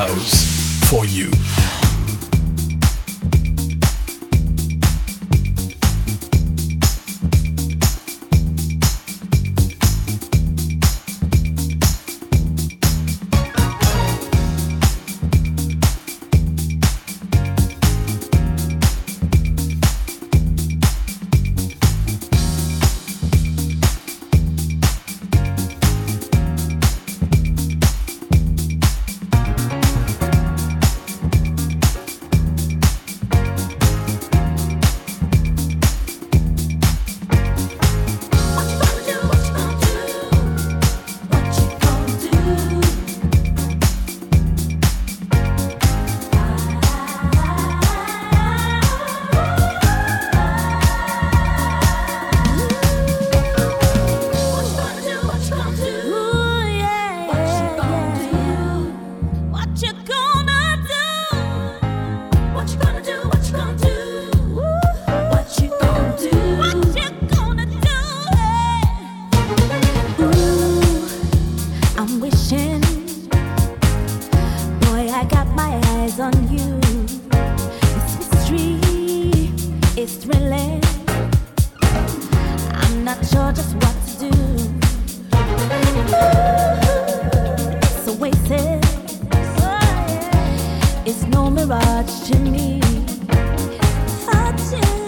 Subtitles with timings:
[0.00, 0.88] house.
[0.88, 1.30] For you.
[91.90, 92.80] thoughts to me.
[94.24, 94.99] Thoughts to me.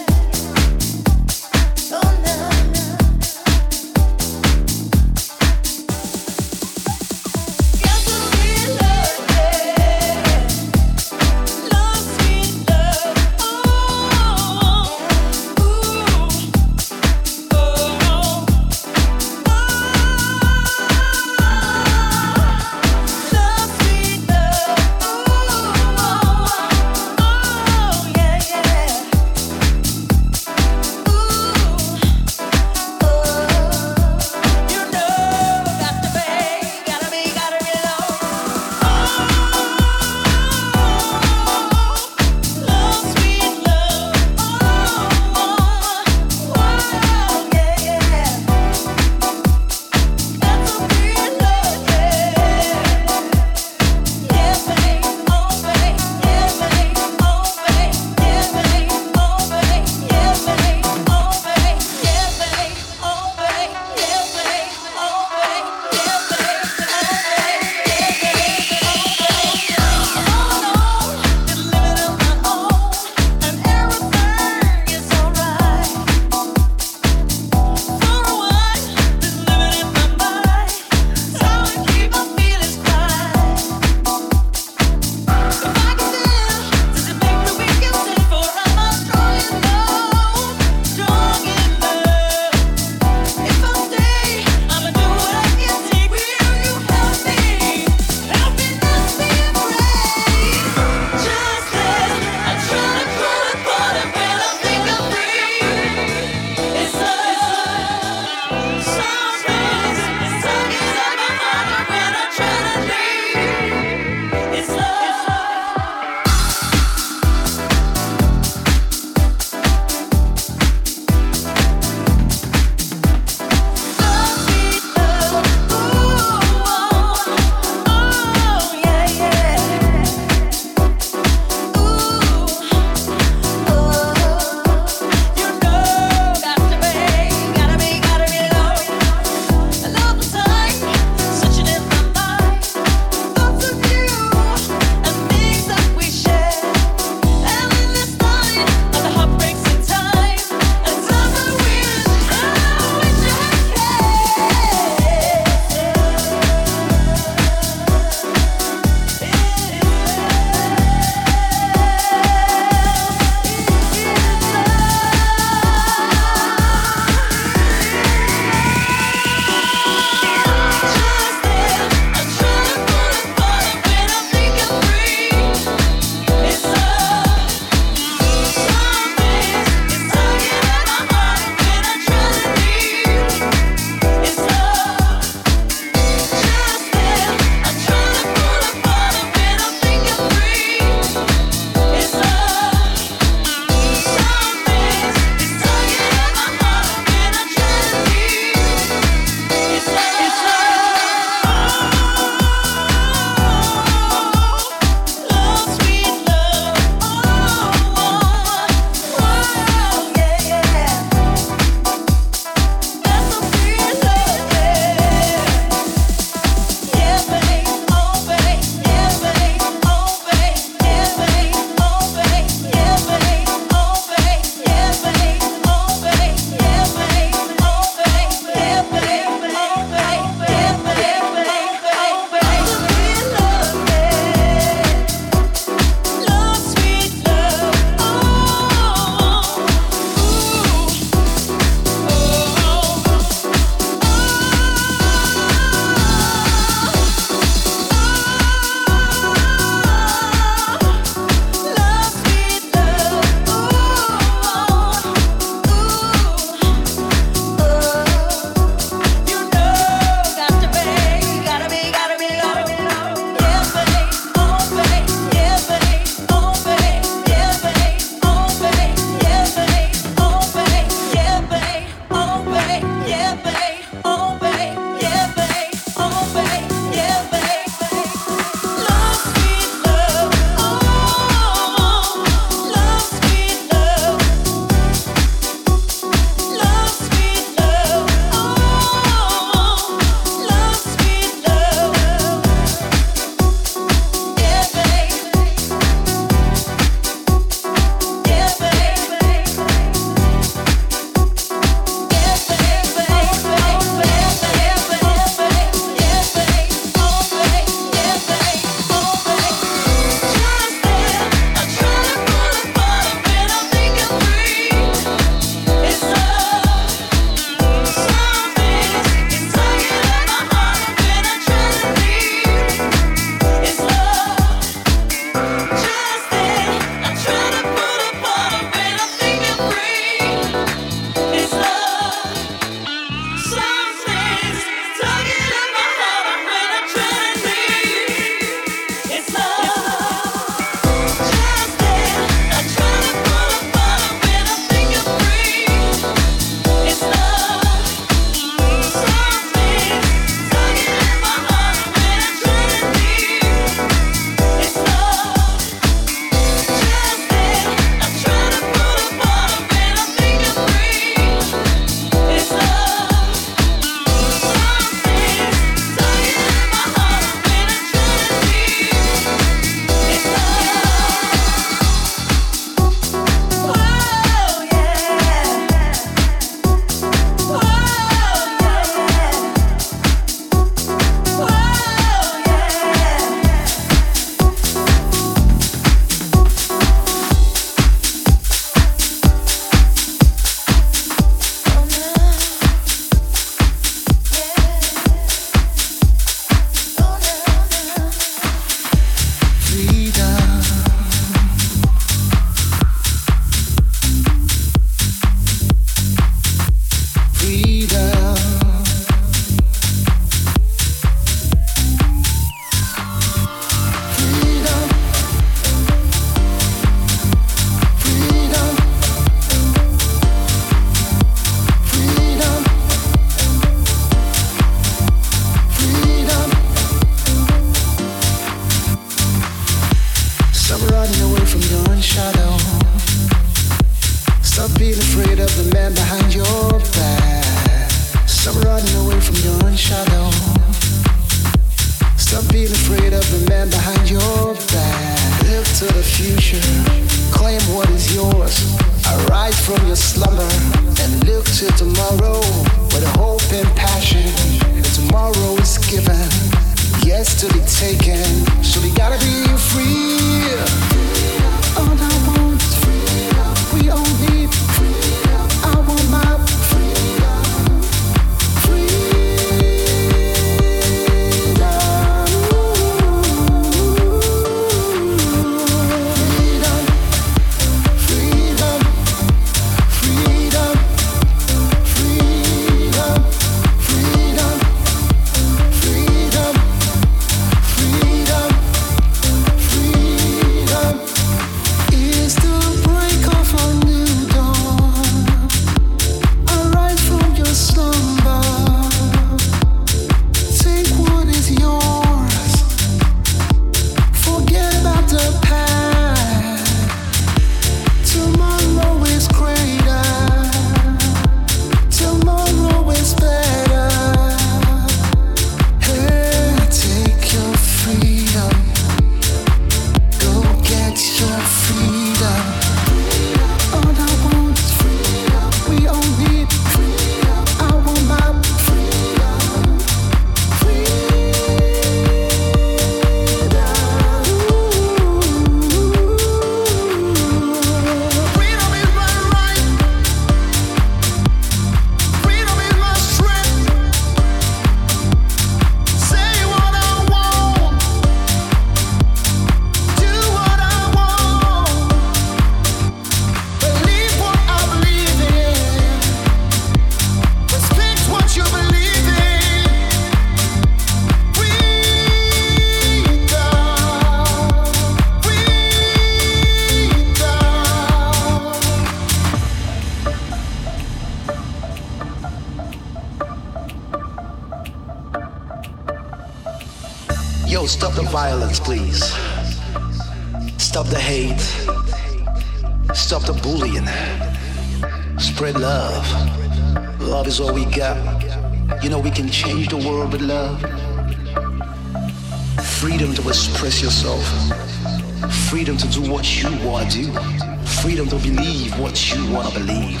[599.34, 600.00] want to believe.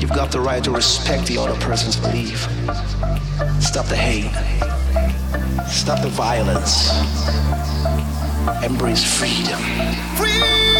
[0.00, 2.42] You've got the right to respect the other person's belief.
[3.60, 4.30] Stop the hate.
[5.68, 6.90] Stop the violence.
[8.64, 9.60] Embrace freedom.
[10.16, 10.71] Freedom!